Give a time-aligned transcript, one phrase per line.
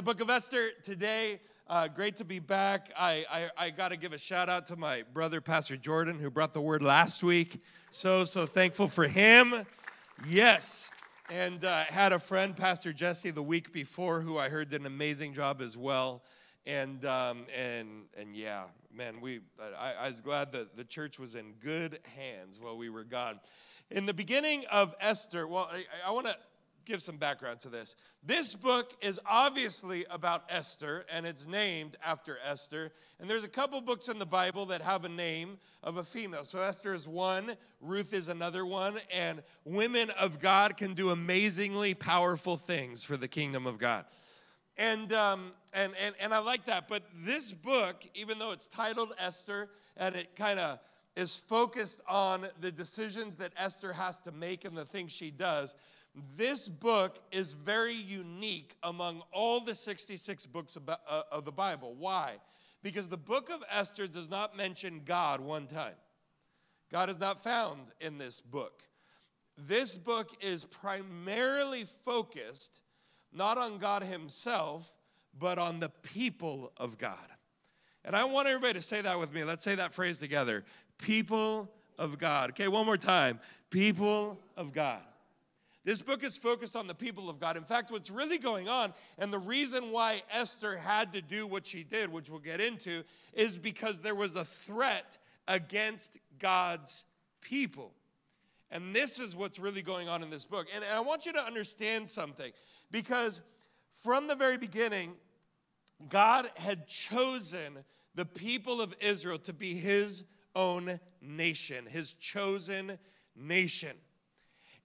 [0.00, 1.42] The book of Esther today.
[1.68, 2.90] Uh, great to be back.
[2.96, 6.30] I, I, I got to give a shout out to my brother, Pastor Jordan, who
[6.30, 7.62] brought the word last week.
[7.90, 9.52] So, so thankful for him.
[10.26, 10.88] Yes.
[11.28, 14.86] And uh, had a friend, Pastor Jesse, the week before, who I heard did an
[14.86, 16.22] amazing job as well.
[16.64, 19.40] And, um, and, and yeah, man, we,
[19.78, 23.38] I, I was glad that the church was in good hands while we were gone.
[23.90, 26.36] In the beginning of Esther, well, I, I want to
[26.90, 27.94] give some background to this.
[28.24, 32.90] This book is obviously about Esther, and it's named after Esther.
[33.20, 36.42] And there's a couple books in the Bible that have a name of a female.
[36.42, 41.94] So Esther is one, Ruth is another one, and women of God can do amazingly
[41.94, 44.04] powerful things for the kingdom of God.
[44.76, 46.88] And, um, and, and, and I like that.
[46.88, 50.80] But this book, even though it's titled Esther, and it kind of
[51.14, 55.76] is focused on the decisions that Esther has to make and the things she does,
[56.36, 61.94] this book is very unique among all the 66 books of, uh, the Bible.
[61.98, 62.36] Why?
[62.82, 65.94] Because the book of Esther does not mention God one time.
[66.90, 68.82] God is not found in this book.
[69.56, 72.80] This book is primarily focused
[73.32, 74.94] not on God Himself,
[75.38, 77.18] but on the people of God.
[78.04, 79.44] And I want everybody to say that with me.
[79.44, 80.64] Let's say that phrase together
[80.98, 82.50] people of God.
[82.50, 83.40] Okay, one more time.
[83.70, 85.00] People of God.
[85.84, 87.56] This book is focused on the people of God.
[87.56, 91.66] In fact, what's really going on, and the reason why Esther had to do what
[91.66, 95.16] she did, which we'll get into, is because there was a threat
[95.48, 97.04] against God's
[97.40, 97.92] people.
[98.70, 100.68] And this is what's really going on in this book.
[100.74, 102.52] And I want you to understand something
[102.90, 103.40] because
[103.92, 105.14] from the very beginning,
[106.08, 107.84] God had chosen
[108.14, 112.98] the people of Israel to be his own nation, his chosen
[113.34, 113.96] nation.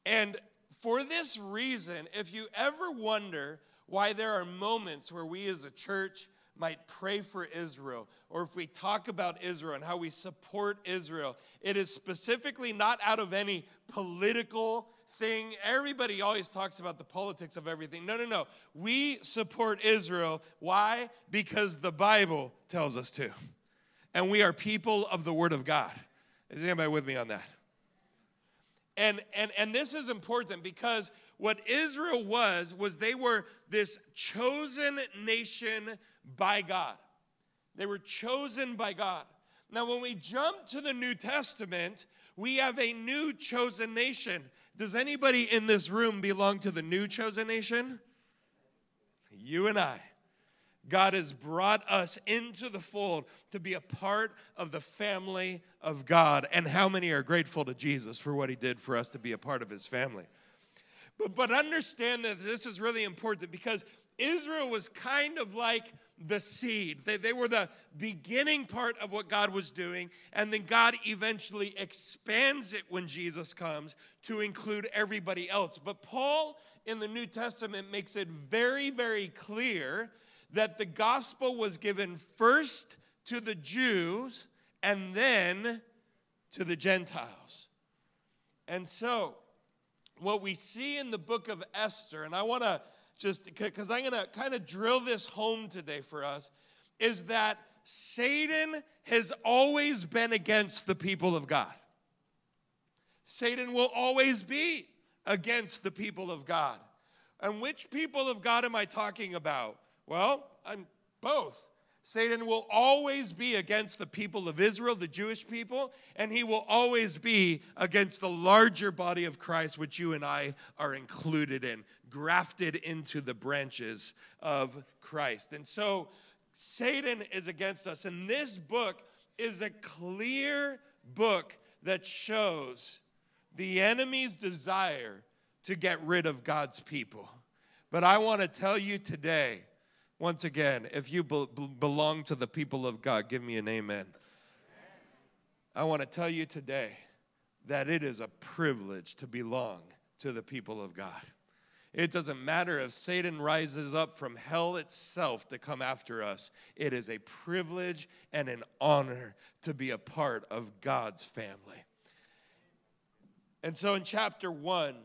[0.05, 0.37] And
[0.85, 5.71] for this reason, if you ever wonder why there are moments where we as a
[5.71, 10.77] church might pray for Israel, or if we talk about Israel and how we support
[10.85, 14.87] Israel, it is specifically not out of any political
[15.17, 15.55] thing.
[15.63, 18.05] Everybody always talks about the politics of everything.
[18.05, 18.45] No, no, no.
[18.75, 20.43] We support Israel.
[20.59, 21.09] Why?
[21.31, 23.31] Because the Bible tells us to.
[24.13, 25.93] And we are people of the Word of God.
[26.51, 27.41] Is anybody with me on that?
[28.97, 34.99] And, and, and this is important because what Israel was, was they were this chosen
[35.23, 35.97] nation
[36.37, 36.95] by God.
[37.75, 39.25] They were chosen by God.
[39.69, 42.05] Now, when we jump to the New Testament,
[42.37, 44.43] we have a new chosen nation.
[44.77, 47.99] Does anybody in this room belong to the new chosen nation?
[49.29, 49.99] You and I.
[50.89, 56.05] God has brought us into the fold to be a part of the family of
[56.05, 56.47] God.
[56.51, 59.31] And how many are grateful to Jesus for what he did for us to be
[59.31, 60.25] a part of his family?
[61.17, 63.85] But, but understand that this is really important because
[64.17, 67.03] Israel was kind of like the seed.
[67.03, 71.73] They, they were the beginning part of what God was doing, and then God eventually
[71.77, 75.77] expands it when Jesus comes to include everybody else.
[75.77, 80.11] But Paul in the New Testament makes it very, very clear
[80.55, 84.47] that the gospel was given first to the Jews
[84.81, 85.81] and then
[86.51, 87.67] to the Gentiles.
[88.67, 89.35] And so,
[90.19, 92.81] what we see in the book of Esther, and I want to
[93.17, 96.51] just, because I'm going to kind of drill this home today for us,
[96.99, 101.73] is that Satan has always been against the people of God.
[103.25, 104.87] Satan will always be
[105.25, 106.79] against the people of God.
[107.41, 109.77] And which people of God am I talking about?
[110.07, 110.87] Well, I'm
[111.21, 111.67] both.
[112.03, 116.63] Satan will always be against the people of Israel, the Jewish people, and he will
[116.67, 121.83] always be against the larger body of Christ, which you and I are included in,
[122.07, 125.51] grafted into the branches of Christ.
[125.51, 126.09] And so
[126.53, 128.05] Satan is against us.
[128.05, 129.01] And this book
[129.39, 130.79] is a clear
[131.15, 132.99] book that shows
[133.55, 135.23] the enemy's desire
[135.63, 137.27] to get rid of God's people.
[137.89, 139.61] But I want to tell you today,
[140.19, 141.47] once again, if you be-
[141.79, 144.05] belong to the people of God, give me an amen.
[145.75, 146.97] I want to tell you today
[147.67, 149.81] that it is a privilege to belong
[150.19, 151.21] to the people of God.
[151.93, 156.51] It doesn't matter if Satan rises up from hell itself to come after us.
[156.75, 161.83] It is a privilege and an honor to be a part of God's family.
[163.63, 164.95] And so in chapter 1,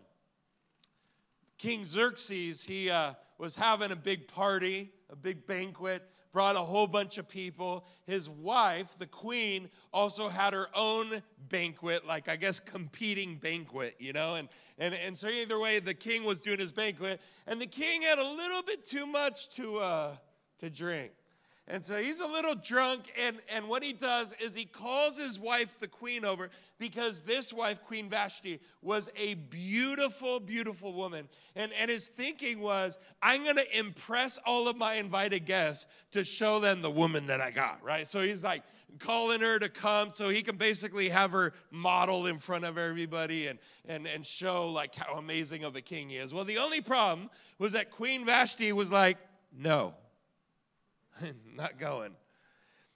[1.59, 6.03] King Xerxes, he uh, was having a big party a big banquet,
[6.33, 7.85] brought a whole bunch of people.
[8.07, 14.13] His wife, the queen, also had her own banquet, like I guess competing banquet, you
[14.13, 14.37] know?
[14.37, 14.49] And,
[14.79, 18.19] and, and so, either way, the king was doing his banquet, and the king had
[18.19, 20.17] a little bit too much to, uh,
[20.59, 21.13] to drink.
[21.73, 25.39] And so he's a little drunk, and, and what he does is he calls his
[25.39, 26.51] wife, the queen, over
[26.81, 31.29] because this wife, Queen Vashti, was a beautiful, beautiful woman.
[31.55, 36.59] And, and his thinking was, I'm gonna impress all of my invited guests to show
[36.59, 38.07] them the woman that I got, right?
[38.07, 38.65] So he's like
[38.99, 43.47] calling her to come so he can basically have her model in front of everybody
[43.47, 46.35] and, and, and show like how amazing of a king he is.
[46.35, 49.19] Well, the only problem was that Queen Vashti was like,
[49.57, 49.95] no.
[51.57, 52.13] not going.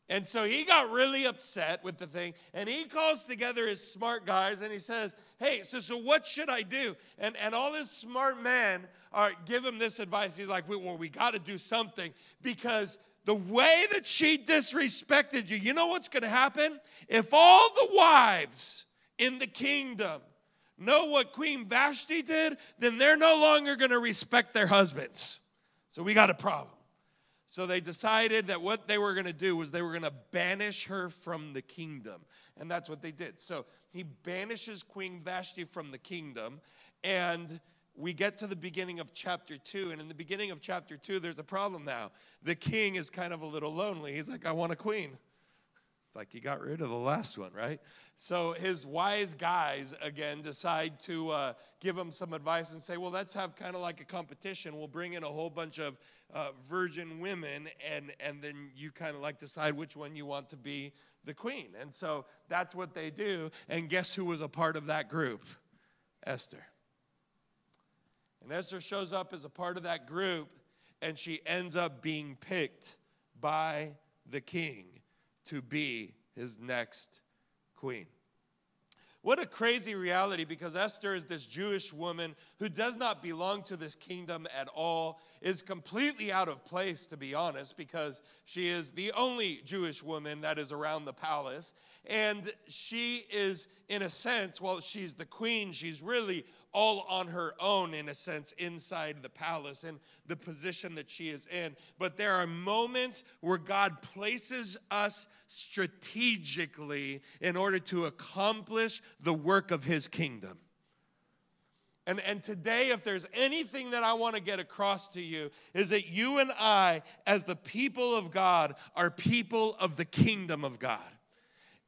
[0.09, 4.27] And so he got really upset with the thing, and he calls together his smart
[4.27, 6.95] guys and he says, Hey, so, so what should I do?
[7.19, 10.37] And, and all his smart men are give him this advice.
[10.37, 12.13] He's like, Well, we got to do something
[12.43, 16.79] because the way that she disrespected you, you know what's going to happen?
[17.09, 18.85] If all the wives
[19.17, 20.21] in the kingdom
[20.77, 25.41] know what Queen Vashti did, then they're no longer going to respect their husbands.
[25.91, 26.74] So we got a problem.
[27.55, 30.13] So they decided that what they were going to do was they were going to
[30.33, 32.23] banish her from the kingdom.
[32.57, 33.39] And that's what they did.
[33.39, 36.61] So he banishes Queen Vashti from the kingdom.
[37.05, 37.61] And
[37.95, 39.93] we get to the beginning of chapter two.
[39.93, 42.11] And in the beginning of chapter two, there's a problem now.
[42.43, 44.17] The king is kind of a little lonely.
[44.17, 45.17] He's like, I want a queen.
[46.15, 47.81] It's like he got rid of the last one, right?
[48.17, 53.11] So his wise guys again decide to uh, give him some advice and say, well,
[53.11, 54.79] let's have kind of like a competition.
[54.79, 55.99] We'll bring in a whole bunch of
[56.33, 60.51] uh, virgin women, and and then you kind of like decide which one you want
[60.51, 60.93] to be
[61.25, 61.71] the queen.
[61.81, 63.51] And so that's what they do.
[63.69, 65.43] And guess who was a part of that group?
[66.25, 66.65] Esther.
[68.41, 70.49] And Esther shows up as a part of that group,
[71.03, 72.99] and she ends up being picked
[73.41, 73.95] by
[74.31, 74.95] the king
[75.47, 77.21] to be his next
[77.77, 78.07] queen.
[79.25, 83.77] What a crazy reality because Esther is this Jewish woman who does not belong to
[83.77, 88.91] this kingdom at all, is completely out of place, to be honest, because she is
[88.91, 91.73] the only Jewish woman that is around the palace.
[92.05, 96.45] And she is, in a sense, well, she's the queen, she's really
[96.75, 101.31] all on her own, in a sense, inside the palace and the position that she
[101.31, 101.77] is in.
[101.99, 109.71] But there are moments where God places us strategically in order to accomplish the work
[109.71, 110.59] of his kingdom.
[112.07, 115.89] And, and today, if there's anything that I want to get across to you, is
[115.89, 120.79] that you and I, as the people of God, are people of the kingdom of
[120.79, 121.01] God.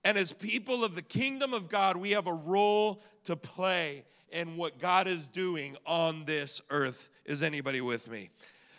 [0.05, 4.56] And as people of the kingdom of God, we have a role to play in
[4.56, 7.08] what God is doing on this earth.
[7.25, 8.31] Is anybody with me?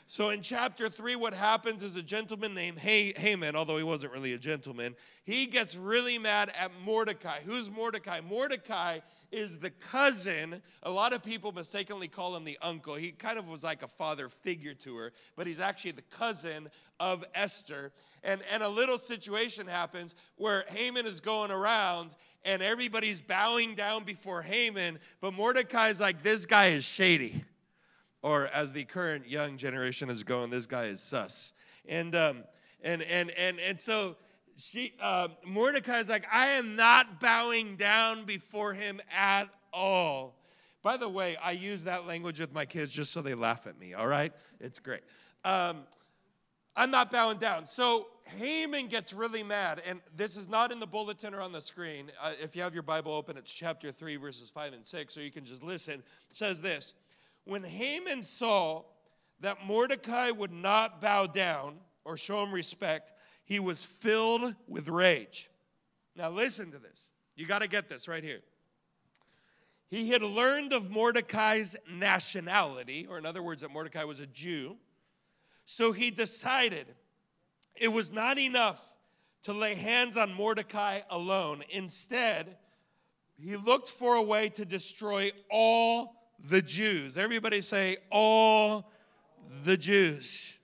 [0.09, 4.31] So in chapter 3, what happens is a gentleman named Haman, although he wasn't really
[4.31, 4.95] a gentleman,
[5.25, 7.39] he gets really mad at Mordecai.
[7.45, 8.21] Who's Mordecai?
[8.21, 8.99] Mordecai
[9.33, 10.61] is the cousin.
[10.83, 12.95] A lot of people mistakenly call him the uncle.
[12.95, 16.69] He kind of was like a father figure to her, but he's actually the cousin
[17.01, 17.91] of Esther.
[18.23, 22.15] And, and a little situation happens where Haman is going around
[22.47, 27.43] and everybody's bowing down before Haman, but Mordecai's like, this guy is shady.
[28.21, 31.53] Or as the current young generation is going, this guy is sus.
[31.87, 32.43] And, um,
[32.81, 34.15] and, and, and, and so
[34.57, 40.39] she, uh, Mordecai's like, I am not bowing down before him at all.
[40.81, 43.77] By the way, I use that language with my kids just so they laugh at
[43.77, 44.31] me, all right?
[44.59, 45.01] It's great.
[45.43, 45.83] Um,
[46.77, 47.65] I'm not bowing down.
[47.65, 48.07] So
[48.37, 52.11] Haman gets really mad, and this is not in the bulletin or on the screen.
[52.21, 55.23] Uh, if you have your Bible open, it's chapter 3, verses 5 and 6, or
[55.23, 55.95] you can just listen.
[55.95, 56.93] It says this
[57.45, 58.83] When Haman saw
[59.39, 63.11] that Mordecai would not bow down or show him respect,
[63.43, 65.49] he was filled with rage.
[66.15, 67.07] Now, listen to this.
[67.35, 68.41] You got to get this right here.
[69.89, 74.77] He had learned of Mordecai's nationality, or in other words, that Mordecai was a Jew.
[75.69, 76.87] So he decided
[77.75, 78.93] it was not enough
[79.43, 81.61] to lay hands on Mordecai alone.
[81.69, 82.55] Instead,
[83.37, 86.15] he looked for a way to destroy all
[86.49, 87.17] the Jews.
[87.17, 88.89] Everybody say, all
[89.65, 90.57] the Jews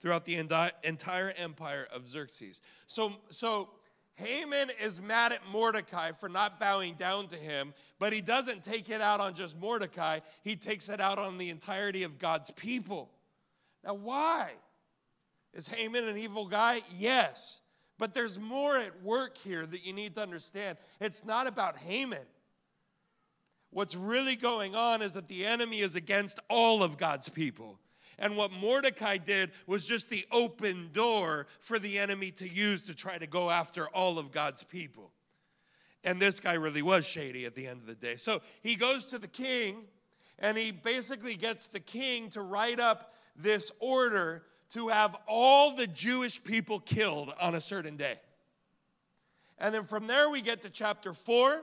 [0.00, 2.60] throughout the entire empire of Xerxes.
[2.86, 3.70] So, so
[4.16, 8.90] Haman is mad at Mordecai for not bowing down to him, but he doesn't take
[8.90, 13.10] it out on just Mordecai, he takes it out on the entirety of God's people.
[13.86, 14.50] Now, why?
[15.54, 16.82] Is Haman an evil guy?
[16.98, 17.60] Yes.
[17.98, 20.76] But there's more at work here that you need to understand.
[21.00, 22.26] It's not about Haman.
[23.70, 27.78] What's really going on is that the enemy is against all of God's people.
[28.18, 32.94] And what Mordecai did was just the open door for the enemy to use to
[32.94, 35.12] try to go after all of God's people.
[36.02, 38.16] And this guy really was shady at the end of the day.
[38.16, 39.84] So he goes to the king
[40.38, 45.86] and he basically gets the king to write up this order to have all the
[45.86, 48.16] Jewish people killed on a certain day.
[49.58, 51.62] And then from there, we get to chapter four.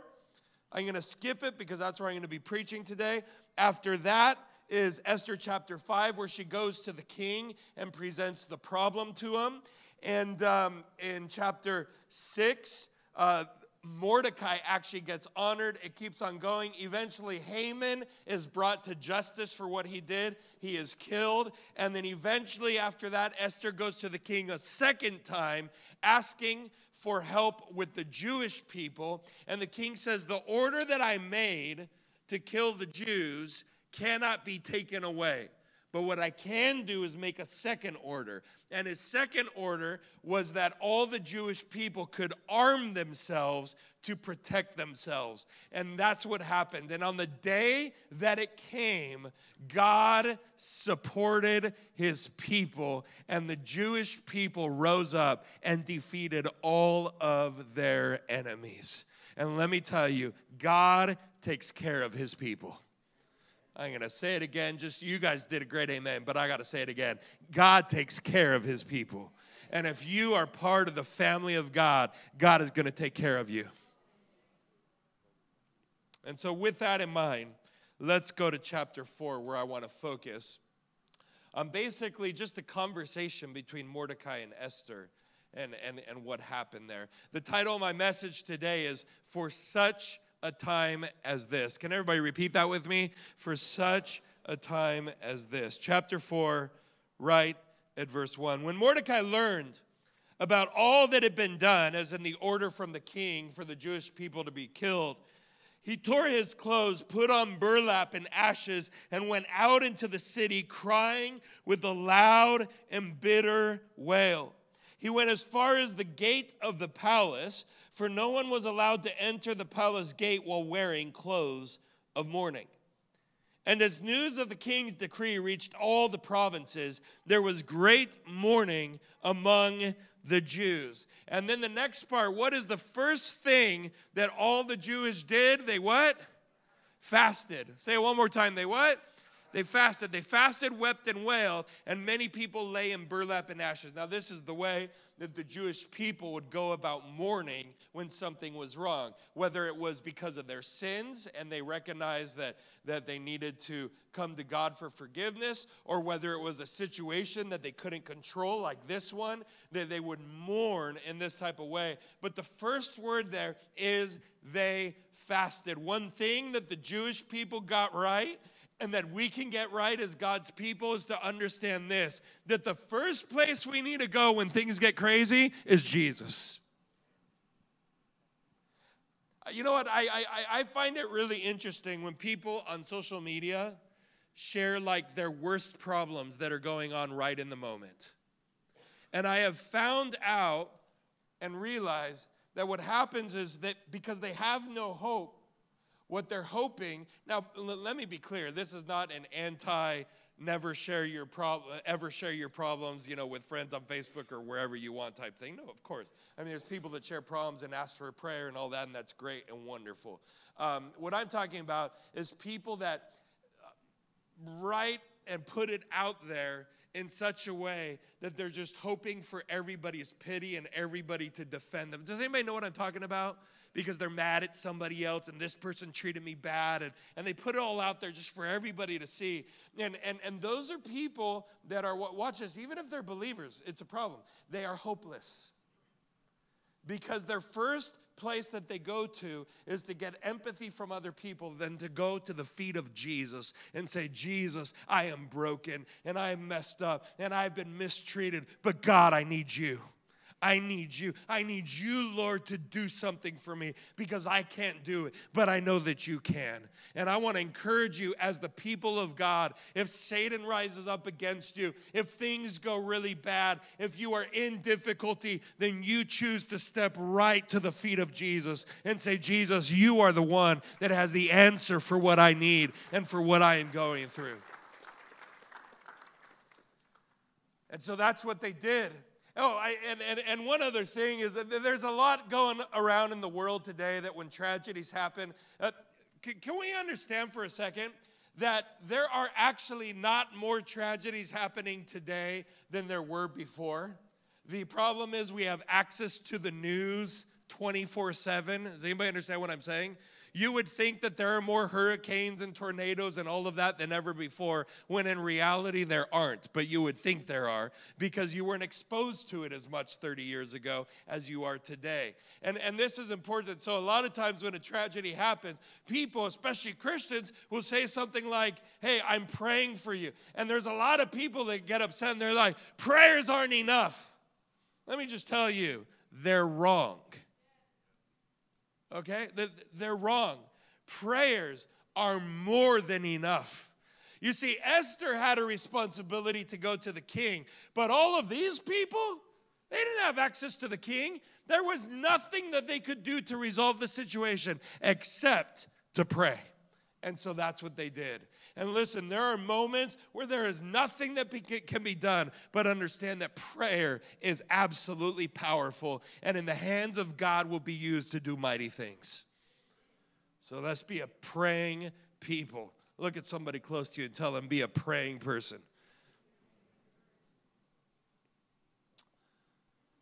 [0.71, 3.21] I'm going to skip it because that's where I'm going to be preaching today.
[3.57, 4.39] After that
[4.69, 9.37] is Esther chapter 5, where she goes to the king and presents the problem to
[9.37, 9.61] him.
[10.01, 13.45] And um, in chapter 6, uh,
[13.83, 15.77] Mordecai actually gets honored.
[15.83, 16.71] It keeps on going.
[16.75, 20.37] Eventually, Haman is brought to justice for what he did.
[20.59, 21.51] He is killed.
[21.75, 25.69] And then, eventually, after that, Esther goes to the king a second time,
[26.01, 29.25] asking for help with the Jewish people.
[29.47, 31.89] And the king says, The order that I made
[32.29, 35.49] to kill the Jews cannot be taken away.
[35.93, 38.41] But what I can do is make a second order.
[38.71, 44.75] And his second order was that all the Jewish people could arm themselves to protect
[44.75, 45.45] themselves.
[45.71, 46.91] And that's what happened.
[46.91, 49.31] And on the day that it came,
[49.71, 58.19] God supported his people, and the Jewish people rose up and defeated all of their
[58.29, 59.05] enemies.
[59.37, 62.79] And let me tell you, God takes care of his people.
[63.75, 64.77] I'm going to say it again.
[64.77, 67.17] Just you guys did a great amen, but I got to say it again.
[67.51, 69.31] God takes care of his people.
[69.71, 73.15] And if you are part of the family of God, God is going to take
[73.15, 73.65] care of you.
[76.23, 77.51] And so, with that in mind,
[77.99, 80.59] let's go to chapter 4 where I want to focus
[81.53, 85.09] on basically just a conversation between Mordecai and Esther
[85.53, 87.09] and, and, and what happened there.
[87.31, 91.77] The title of my message today is For Such a time as this.
[91.77, 93.11] Can everybody repeat that with me?
[93.37, 95.77] For such a time as this.
[95.77, 96.69] Chapter 4,
[97.17, 97.57] right
[97.97, 98.61] at verse 1.
[98.61, 99.79] When Mordecai learned
[100.39, 103.75] about all that had been done, as in the order from the king for the
[103.75, 105.15] Jewish people to be killed,
[105.81, 110.63] he tore his clothes, put on burlap and ashes, and went out into the city
[110.63, 114.53] crying with a loud and bitter wail.
[114.97, 119.03] He went as far as the gate of the palace for no one was allowed
[119.03, 121.79] to enter the palace gate while wearing clothes
[122.15, 122.65] of mourning.
[123.65, 128.99] And as news of the king's decree reached all the provinces, there was great mourning
[129.23, 129.95] among
[130.25, 131.07] the Jews.
[131.27, 135.65] And then the next part, what is the first thing that all the Jews did?
[135.65, 136.19] They what?
[136.99, 137.67] Fasted.
[137.77, 138.55] Say it one more time.
[138.55, 138.99] They what?
[139.53, 140.11] They fasted.
[140.11, 143.95] They fasted, wept, and wailed, and many people lay in burlap and ashes.
[143.95, 148.55] Now, this is the way that the Jewish people would go about mourning when something
[148.55, 153.19] was wrong, whether it was because of their sins and they recognized that, that they
[153.19, 157.71] needed to come to God for forgiveness, or whether it was a situation that they
[157.71, 161.97] couldn't control, like this one, that they would mourn in this type of way.
[162.21, 164.17] But the first word there is
[164.51, 165.77] they fasted.
[165.77, 168.39] One thing that the Jewish people got right
[168.79, 172.75] and that we can get right as God's people is to understand this that the
[172.75, 176.59] first place we need to go when things get crazy is Jesus.
[179.51, 179.87] You know what?
[179.89, 183.73] I, I, I find it really interesting when people on social media
[184.35, 188.13] share like their worst problems that are going on right in the moment.
[189.11, 190.71] And I have found out
[191.41, 195.37] and realized that what happens is that because they have no hope,
[196.07, 197.05] what they're hoping.
[197.27, 200.03] Now let me be clear this is not an anti
[200.39, 204.41] never share your problem ever share your problems you know with friends on facebook or
[204.41, 205.55] wherever you want type thing.
[205.55, 206.11] No of course.
[206.37, 208.85] I mean there's people that share problems and ask for a prayer and all that
[208.87, 210.21] and that's great and wonderful.
[210.57, 213.13] Um, what i'm talking about is people that
[213.63, 213.69] uh,
[214.59, 219.43] write and put it out there in such a way that they're just hoping for
[219.49, 222.03] everybody's pity and everybody to defend them.
[222.03, 223.37] Does anybody know what i'm talking about
[223.73, 226.81] because they're mad at somebody else and this person treated me bad.
[226.81, 229.45] And, and they put it all out there just for everybody to see.
[229.77, 233.61] And, and, and those are people that are, what watch this, even if they're believers,
[233.65, 234.19] it's a problem.
[234.49, 235.51] They are hopeless
[236.85, 241.49] because their first place that they go to is to get empathy from other people
[241.49, 246.17] than to go to the feet of Jesus and say, Jesus, I am broken and
[246.17, 249.79] I am messed up and I've been mistreated, but God, I need you.
[250.43, 251.13] I need you.
[251.29, 255.47] I need you, Lord, to do something for me because I can't do it, but
[255.47, 256.61] I know that you can.
[256.95, 261.07] And I want to encourage you as the people of God if Satan rises up
[261.07, 266.45] against you, if things go really bad, if you are in difficulty, then you choose
[266.47, 270.61] to step right to the feet of Jesus and say, Jesus, you are the one
[270.81, 274.39] that has the answer for what I need and for what I am going through.
[277.69, 278.91] And so that's what they did.
[279.35, 283.13] Oh, I, and, and, and one other thing is that there's a lot going around
[283.13, 285.71] in the world today that when tragedies happen, uh,
[286.21, 287.91] can, can we understand for a second
[288.37, 293.97] that there are actually not more tragedies happening today than there were before?
[294.49, 298.65] The problem is we have access to the news 24 7.
[298.65, 299.97] Does anybody understand what I'm saying?
[300.35, 303.91] You would think that there are more hurricanes and tornadoes and all of that than
[303.91, 308.43] ever before, when in reality there aren't, but you would think there are because you
[308.43, 312.15] weren't exposed to it as much 30 years ago as you are today.
[312.41, 313.61] And, and this is important.
[313.61, 318.27] So, a lot of times when a tragedy happens, people, especially Christians, will say something
[318.27, 320.13] like, Hey, I'm praying for you.
[320.33, 324.15] And there's a lot of people that get upset and they're like, Prayers aren't enough.
[324.87, 326.99] Let me just tell you, they're wrong.
[328.93, 329.27] Okay?
[329.73, 330.37] They're wrong.
[330.87, 333.71] Prayers are more than enough.
[334.19, 338.57] You see, Esther had a responsibility to go to the king, but all of these
[338.59, 339.17] people,
[339.69, 341.19] they didn't have access to the king.
[341.47, 346.39] There was nothing that they could do to resolve the situation except to pray.
[347.03, 348.21] And so that's what they did.
[348.55, 351.31] And listen, there are moments where there is nothing that
[351.67, 357.17] can be done, but understand that prayer is absolutely powerful and in the hands of
[357.17, 359.25] God will be used to do mighty things.
[360.39, 362.73] So let's be a praying people.
[362.97, 365.59] Look at somebody close to you and tell them, be a praying person.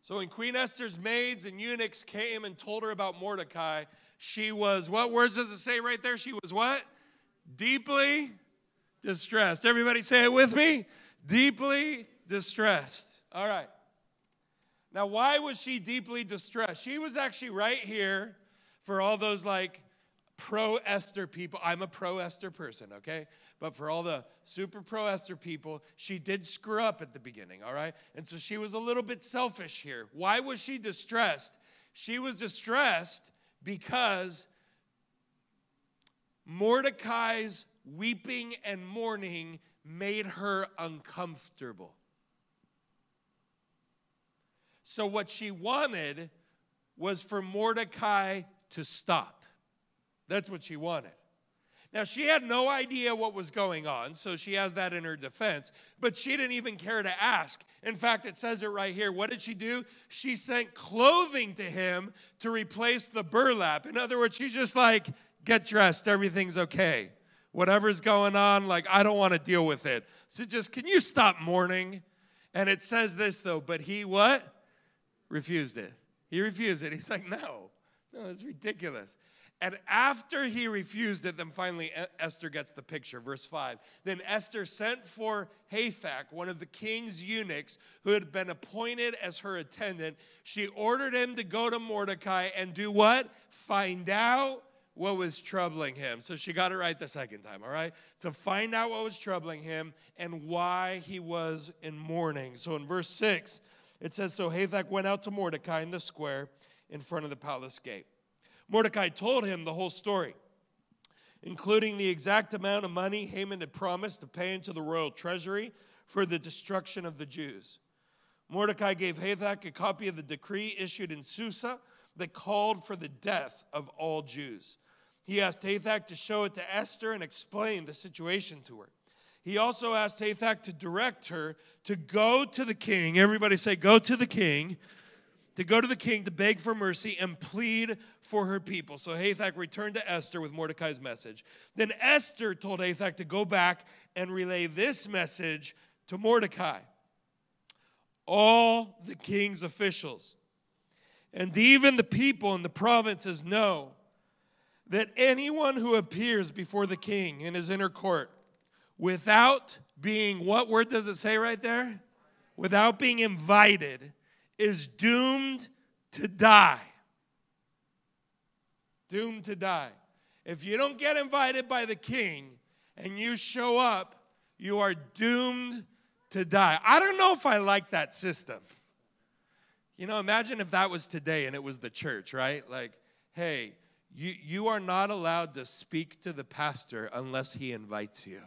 [0.02, 3.84] So when Queen Esther's maids and eunuchs came and told her about Mordecai,
[4.18, 6.16] she was, what words does it say right there?
[6.16, 6.82] She was what?
[7.56, 8.32] Deeply
[9.02, 9.66] distressed.
[9.66, 10.86] Everybody say it with me.
[11.26, 13.20] Deeply distressed.
[13.32, 13.68] All right.
[14.92, 16.82] Now, why was she deeply distressed?
[16.82, 18.36] She was actually right here
[18.82, 19.80] for all those like
[20.36, 21.60] pro Esther people.
[21.62, 23.26] I'm a pro Esther person, okay?
[23.60, 27.62] But for all the super pro Esther people, she did screw up at the beginning,
[27.62, 27.94] all right?
[28.14, 30.08] And so she was a little bit selfish here.
[30.12, 31.56] Why was she distressed?
[31.92, 33.30] She was distressed
[33.62, 34.48] because
[36.52, 41.94] Mordecai's weeping and mourning made her uncomfortable.
[44.84, 46.30] So, what she wanted
[46.96, 49.44] was for Mordecai to stop.
[50.28, 51.12] That's what she wanted.
[51.92, 55.16] Now, she had no idea what was going on, so she has that in her
[55.16, 57.62] defense, but she didn't even care to ask.
[57.82, 59.12] In fact, it says it right here.
[59.12, 59.84] What did she do?
[60.08, 63.84] She sent clothing to him to replace the burlap.
[63.84, 65.08] In other words, she's just like,
[65.44, 67.10] get dressed, everything's okay
[67.52, 70.04] whatever's going on, like, I don't want to deal with it.
[70.26, 72.02] So just, can you stop mourning?
[72.54, 74.42] And it says this, though, but he what?
[75.28, 75.92] Refused it.
[76.28, 76.92] He refused it.
[76.92, 77.70] He's like, no,
[78.12, 79.16] no, it's ridiculous.
[79.60, 83.20] And after he refused it, then finally Esther gets the picture.
[83.20, 83.78] Verse 5.
[84.02, 89.38] Then Esther sent for Hathach, one of the king's eunuchs who had been appointed as
[89.40, 90.16] her attendant.
[90.42, 93.30] She ordered him to go to Mordecai and do what?
[93.50, 94.62] Find out
[94.94, 96.20] what was troubling him.
[96.20, 97.92] So she got it right the second time, all right?
[98.18, 102.56] So find out what was troubling him and why he was in mourning.
[102.56, 103.60] So in verse 6,
[104.00, 106.48] it says So Hathach went out to Mordecai in the square
[106.90, 108.06] in front of the palace gate.
[108.68, 110.34] Mordecai told him the whole story,
[111.42, 115.72] including the exact amount of money Haman had promised to pay into the royal treasury
[116.06, 117.78] for the destruction of the Jews.
[118.48, 121.78] Mordecai gave Hathach a copy of the decree issued in Susa
[122.16, 124.76] that called for the death of all Jews.
[125.24, 128.88] He asked Hathach to show it to Esther and explain the situation to her.
[129.44, 133.18] He also asked Hathach to direct her to go to the king.
[133.18, 134.76] Everybody say, Go to the king.
[135.56, 138.96] To go to the king to beg for mercy and plead for her people.
[138.96, 141.44] So Hathach returned to Esther with Mordecai's message.
[141.76, 146.78] Then Esther told Hathach to go back and relay this message to Mordecai.
[148.26, 150.36] All the king's officials
[151.34, 153.92] and even the people in the provinces know
[154.88, 158.30] that anyone who appears before the king in his inner court
[158.98, 162.00] without being, what word does it say right there?
[162.56, 164.12] Without being invited
[164.58, 165.68] is doomed
[166.12, 166.80] to die.
[169.08, 169.90] Doomed to die.
[170.44, 172.50] If you don't get invited by the king
[172.96, 174.16] and you show up,
[174.58, 175.84] you are doomed
[176.30, 176.78] to die.
[176.84, 178.60] I don't know if I like that system.
[179.96, 182.68] You know, imagine if that was today and it was the church, right?
[182.68, 182.92] Like,
[183.34, 183.74] hey,
[184.14, 188.40] you, you are not allowed to speak to the pastor unless he invites you.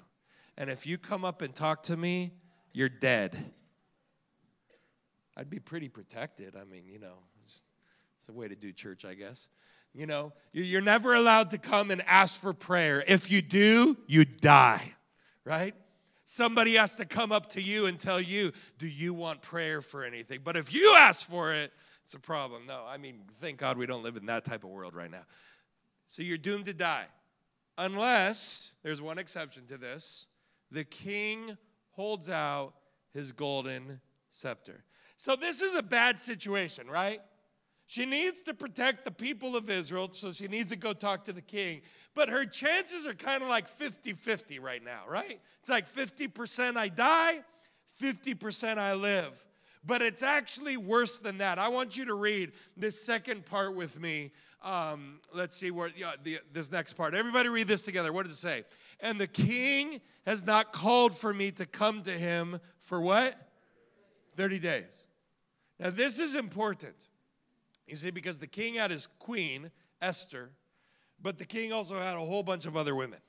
[0.58, 2.32] And if you come up and talk to me,
[2.72, 3.52] you're dead.
[5.38, 6.56] I'd be pretty protected.
[6.56, 9.48] I mean, you know, it's, a way to do church, I guess.
[9.94, 13.04] You know, you're never allowed to come and ask for prayer.
[13.08, 14.94] If you do, you die,
[15.44, 15.76] right?
[16.26, 20.04] Somebody has to come up to you and tell you, Do you want prayer for
[20.04, 20.40] anything?
[20.44, 21.72] But if you ask for it,
[22.04, 22.66] it's a problem.
[22.68, 25.24] No, I mean, thank God we don't live in that type of world right now.
[26.08, 27.08] So you're doomed to die.
[27.78, 30.28] Unless, there's one exception to this,
[30.72, 31.58] the king
[31.92, 32.74] holds out
[33.14, 34.84] his golden scepter.
[35.18, 37.22] So this is a bad situation, right?
[37.88, 41.34] She needs to protect the people of Israel, so she needs to go talk to
[41.34, 41.82] the king.
[42.16, 45.40] But her chances are kind of like 50 50 right now, right?
[45.60, 47.42] It's like 50% I die,
[48.02, 49.46] 50% I live.
[49.86, 51.60] But it's actually worse than that.
[51.60, 54.32] I want you to read this second part with me.
[54.66, 57.14] Um, let's see where yeah, the, this next part.
[57.14, 58.12] Everybody read this together.
[58.12, 58.64] What does it say?
[59.00, 63.36] And the king has not called for me to come to him for what?
[64.36, 65.06] 30 days.
[65.80, 66.96] Now, this is important.
[67.86, 69.70] You see, because the king had his queen,
[70.02, 70.50] Esther,
[71.22, 73.20] but the king also had a whole bunch of other women.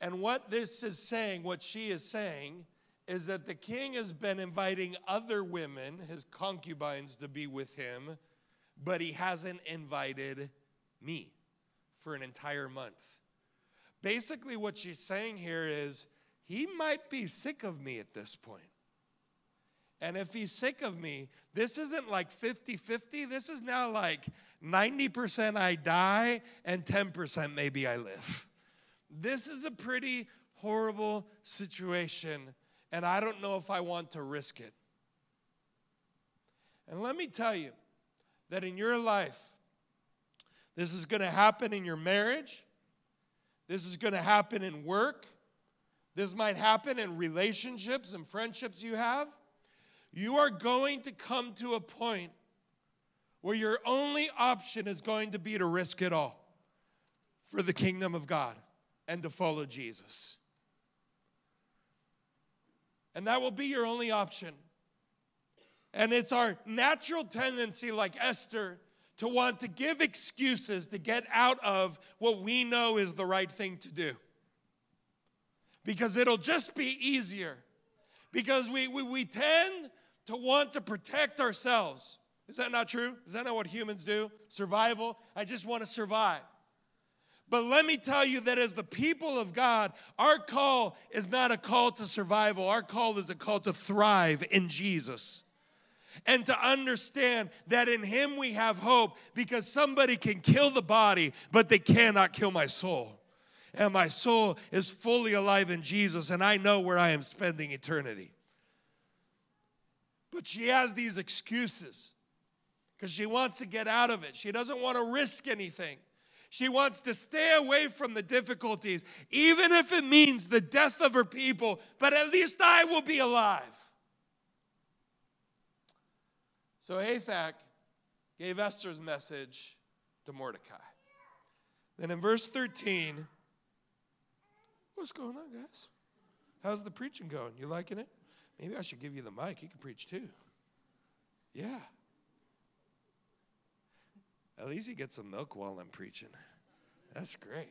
[0.00, 2.66] And what this is saying, what she is saying,
[3.06, 8.18] is that the king has been inviting other women, his concubines, to be with him,
[8.82, 10.50] but he hasn't invited
[11.02, 11.32] me
[12.00, 13.18] for an entire month.
[14.02, 16.06] Basically, what she's saying here is
[16.44, 18.62] he might be sick of me at this point.
[20.00, 23.24] And if he's sick of me, this isn't like 50 50.
[23.24, 24.24] This is now like
[24.64, 28.46] 90% I die and 10% maybe I live.
[29.10, 32.54] This is a pretty horrible situation,
[32.92, 34.72] and I don't know if I want to risk it.
[36.88, 37.70] And let me tell you
[38.50, 39.38] that in your life,
[40.76, 42.64] this is going to happen in your marriage,
[43.68, 45.26] this is going to happen in work,
[46.14, 49.28] this might happen in relationships and friendships you have
[50.12, 52.32] you are going to come to a point
[53.40, 56.44] where your only option is going to be to risk it all
[57.46, 58.56] for the kingdom of God
[59.06, 60.36] and to follow Jesus.
[63.14, 64.54] And that will be your only option.
[65.94, 68.78] And it's our natural tendency, like Esther,
[69.18, 73.50] to want to give excuses to get out of what we know is the right
[73.50, 74.12] thing to do.
[75.84, 77.56] Because it'll just be easier.
[78.32, 79.90] Because we, we, we tend
[80.26, 82.18] to want to protect ourselves.
[82.48, 83.16] Is that not true?
[83.26, 84.30] Is that not what humans do?
[84.48, 85.18] Survival?
[85.34, 86.40] I just want to survive.
[87.50, 91.50] But let me tell you that as the people of God, our call is not
[91.50, 92.68] a call to survival.
[92.68, 95.44] Our call is a call to thrive in Jesus.
[96.26, 101.32] And to understand that in Him we have hope because somebody can kill the body,
[101.52, 103.20] but they cannot kill my soul.
[103.74, 107.70] And my soul is fully alive in Jesus, and I know where I am spending
[107.70, 108.32] eternity.
[110.32, 112.12] But she has these excuses
[112.96, 114.34] because she wants to get out of it.
[114.34, 115.98] She doesn't want to risk anything.
[116.50, 121.12] She wants to stay away from the difficulties, even if it means the death of
[121.12, 123.62] her people, but at least I will be alive.
[126.88, 127.52] So Hathach
[128.38, 129.76] gave Esther's message
[130.24, 130.80] to Mordecai.
[131.98, 133.26] Then in verse 13,
[134.94, 135.88] what's going on, guys?
[136.64, 137.52] How's the preaching going?
[137.60, 138.08] You liking it?
[138.58, 139.60] Maybe I should give you the mic.
[139.60, 140.30] You can preach too.
[141.52, 141.78] Yeah.
[144.58, 146.30] At least you get some milk while I'm preaching.
[147.12, 147.68] That's great.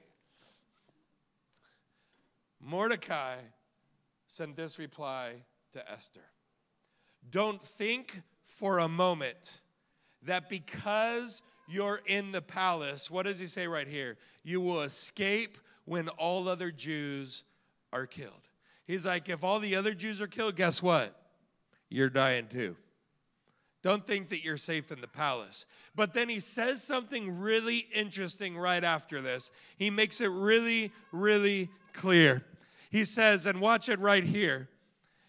[2.62, 3.38] Mordecai
[4.27, 5.32] sent this reply
[5.73, 6.21] to Esther
[7.32, 9.62] Don't think for a moment
[10.24, 14.18] that because you're in the palace, what does he say right here?
[14.44, 17.44] You will escape when all other Jews
[17.94, 18.32] are killed.
[18.86, 21.14] He's like, if all the other Jews are killed, guess what?
[21.90, 22.76] You're dying too.
[23.84, 25.66] Don't think that you're safe in the palace.
[25.96, 29.52] But then he says something really interesting right after this.
[29.78, 32.44] He makes it really, really clear.
[32.90, 34.70] He says, and watch it right here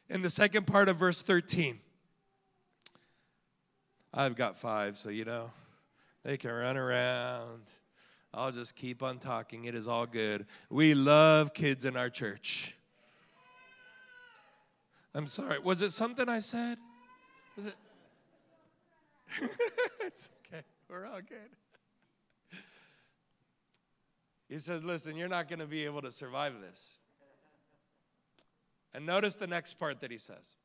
[0.08, 1.80] in the second part of verse 13.
[4.12, 5.50] I've got five, so you know,
[6.24, 7.70] they can run around.
[8.32, 9.64] I'll just keep on talking.
[9.64, 10.46] It is all good.
[10.70, 12.76] We love kids in our church.
[15.14, 15.58] I'm sorry.
[15.58, 16.78] Was it something I said?
[17.56, 17.74] Was it?
[20.00, 20.62] it's okay.
[20.88, 22.60] We're all good.
[24.48, 26.98] He says, Listen, you're not going to be able to survive this.
[28.94, 30.56] And notice the next part that he says.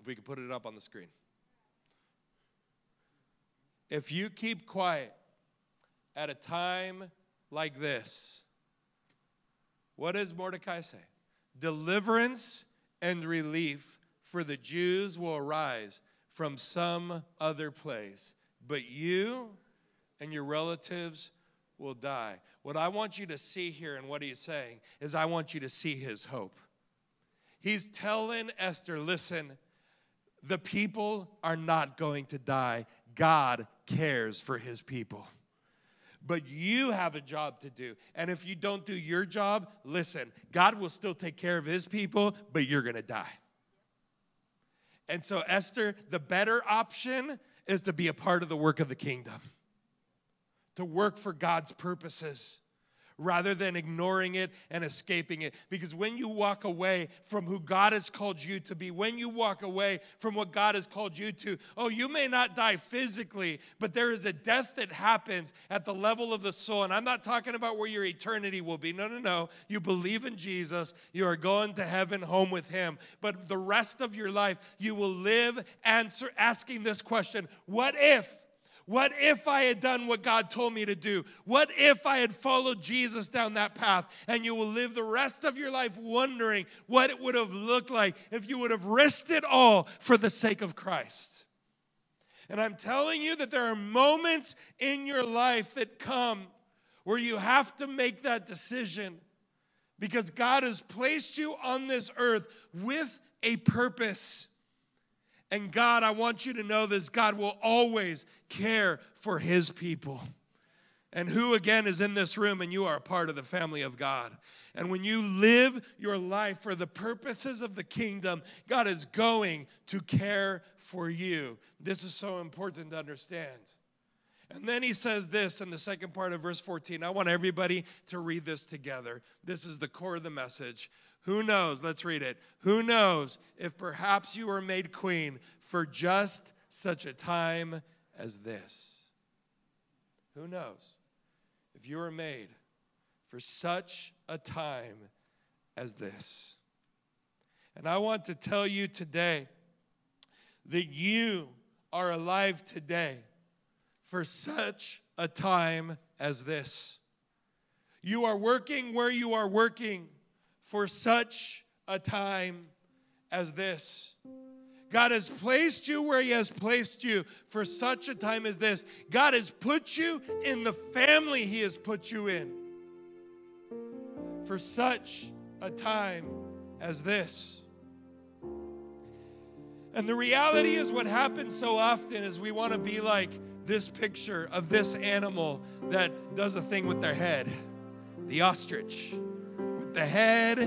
[0.00, 1.08] If we could put it up on the screen.
[3.90, 5.12] If you keep quiet
[6.16, 7.10] at a time
[7.50, 8.44] like this,
[9.96, 10.98] what does Mordecai say?
[11.58, 12.64] Deliverance
[13.00, 18.34] and relief for the Jews will arise from some other place,
[18.66, 19.50] but you
[20.20, 21.30] and your relatives
[21.78, 22.36] will die.
[22.62, 25.60] What I want you to see here and what he's saying is, I want you
[25.60, 26.58] to see his hope.
[27.60, 29.52] He's telling Esther, listen,
[30.42, 32.86] the people are not going to die.
[33.14, 35.26] God cares for his people.
[36.26, 37.96] But you have a job to do.
[38.14, 41.86] And if you don't do your job, listen, God will still take care of his
[41.86, 43.28] people, but you're to die.
[45.08, 48.88] And so, Esther, the better option is to be a part of the work of
[48.88, 49.40] the kingdom,
[50.76, 52.58] to work for God's purposes
[53.18, 55.54] rather than ignoring it and escaping it.
[55.70, 59.28] Because when you walk away from who God has called you to be, when you
[59.28, 63.60] walk away from what God has called you to, oh, you may not die physically,
[63.78, 66.84] but there is a death that happens at the level of the soul.
[66.84, 68.92] And I'm not talking about where your eternity will be.
[68.92, 69.48] No, no, no.
[69.68, 72.98] You believe in Jesus, you are going to heaven, home with Him.
[73.20, 78.34] But the rest of your life, you will live answer, asking this question What if?
[78.86, 81.24] What if I had done what God told me to do?
[81.44, 84.06] What if I had followed Jesus down that path?
[84.28, 87.90] And you will live the rest of your life wondering what it would have looked
[87.90, 91.44] like if you would have risked it all for the sake of Christ.
[92.50, 96.46] And I'm telling you that there are moments in your life that come
[97.04, 99.16] where you have to make that decision
[99.98, 104.48] because God has placed you on this earth with a purpose.
[105.54, 110.20] And God, I want you to know this God will always care for his people.
[111.12, 113.82] And who again is in this room and you are a part of the family
[113.82, 114.36] of God.
[114.74, 119.68] And when you live your life for the purposes of the kingdom, God is going
[119.86, 121.56] to care for you.
[121.78, 123.76] This is so important to understand.
[124.50, 127.04] And then he says this in the second part of verse 14.
[127.04, 129.22] I want everybody to read this together.
[129.44, 130.90] This is the core of the message.
[131.24, 131.82] Who knows?
[131.82, 132.36] Let's read it.
[132.60, 137.82] Who knows if perhaps you were made queen for just such a time
[138.18, 139.06] as this?
[140.34, 140.94] Who knows
[141.74, 142.48] if you were made
[143.28, 145.08] for such a time
[145.76, 146.56] as this?
[147.76, 149.48] And I want to tell you today
[150.66, 151.48] that you
[151.92, 153.18] are alive today
[154.06, 156.98] for such a time as this.
[158.02, 160.08] You are working where you are working
[160.74, 162.66] for such a time
[163.30, 164.14] as this.
[164.90, 168.84] God has placed you where He has placed you for such a time as this.
[169.08, 172.52] God has put you in the family He has put you in
[174.46, 176.26] for such a time
[176.80, 177.62] as this.
[179.94, 183.30] And the reality is, what happens so often is we want to be like
[183.64, 187.48] this picture of this animal that does a thing with their head
[188.26, 189.14] the ostrich
[189.94, 190.58] the head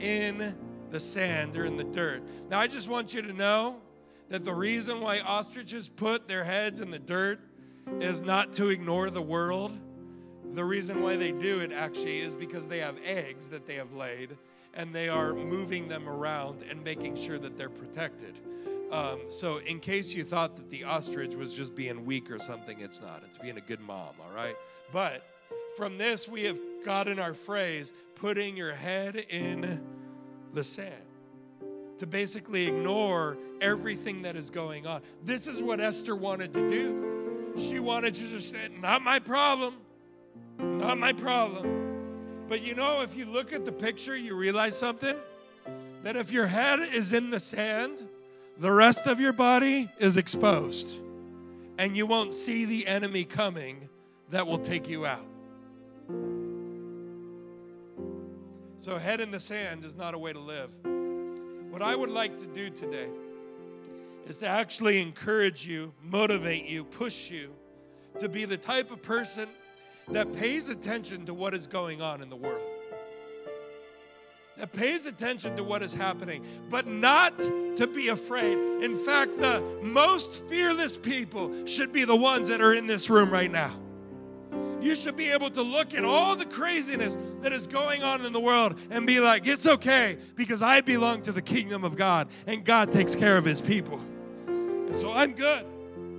[0.00, 0.54] in
[0.90, 2.22] the sand or in the dirt.
[2.48, 3.80] Now, I just want you to know
[4.28, 7.40] that the reason why ostriches put their heads in the dirt
[8.00, 9.76] is not to ignore the world.
[10.52, 13.92] The reason why they do it actually is because they have eggs that they have
[13.92, 14.36] laid
[14.74, 18.38] and they are moving them around and making sure that they're protected.
[18.92, 22.80] Um, so, in case you thought that the ostrich was just being weak or something,
[22.80, 23.22] it's not.
[23.26, 24.56] It's being a good mom, all right?
[24.92, 25.26] But
[25.76, 29.80] from this, we have gotten our phrase, putting your head in
[30.52, 30.92] the sand
[31.98, 35.02] to basically ignore everything that is going on.
[35.24, 37.52] This is what Esther wanted to do.
[37.56, 39.74] She wanted to just say, Not my problem,
[40.58, 42.46] not my problem.
[42.48, 45.16] But you know, if you look at the picture, you realize something
[46.02, 48.08] that if your head is in the sand,
[48.58, 51.00] the rest of your body is exposed,
[51.78, 53.88] and you won't see the enemy coming
[54.30, 55.27] that will take you out.
[58.80, 60.70] So, head in the sand is not a way to live.
[61.70, 63.08] What I would like to do today
[64.24, 67.52] is to actually encourage you, motivate you, push you
[68.20, 69.48] to be the type of person
[70.06, 72.64] that pays attention to what is going on in the world.
[74.58, 78.56] That pays attention to what is happening, but not to be afraid.
[78.84, 83.32] In fact, the most fearless people should be the ones that are in this room
[83.32, 83.74] right now
[84.80, 88.32] you should be able to look at all the craziness that is going on in
[88.32, 92.28] the world and be like, it's okay because I belong to the kingdom of God
[92.46, 94.00] and God takes care of his people.
[94.46, 95.66] And so I'm good.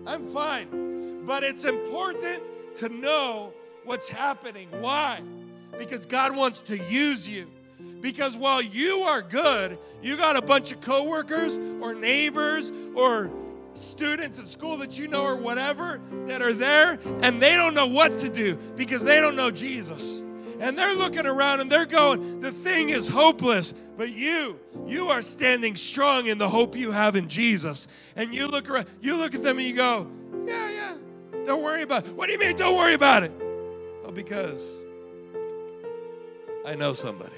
[0.06, 1.26] I'm fine.
[1.26, 2.44] But it's important
[2.78, 3.54] to know
[3.86, 4.68] what's happening.
[4.80, 5.22] Why?
[5.78, 7.50] Because God wants to use you.
[8.02, 13.32] Because while you are good, you got a bunch of coworkers or neighbors or
[13.74, 17.88] students at school that you know or whatever that are there and they don't know
[17.88, 20.24] what to do because they don't know Jesus.
[20.60, 23.74] And they're looking around and they're going, the thing is hopeless.
[23.98, 27.88] But you, you are standing strong in the hope you have in Jesus.
[28.16, 30.08] And you look around, you look at them and you go,
[30.46, 30.96] yeah, yeah,
[31.46, 32.14] don't worry about it.
[32.14, 33.32] What do you mean, don't worry about it?
[34.04, 34.84] I'll because
[36.66, 37.36] I know somebody.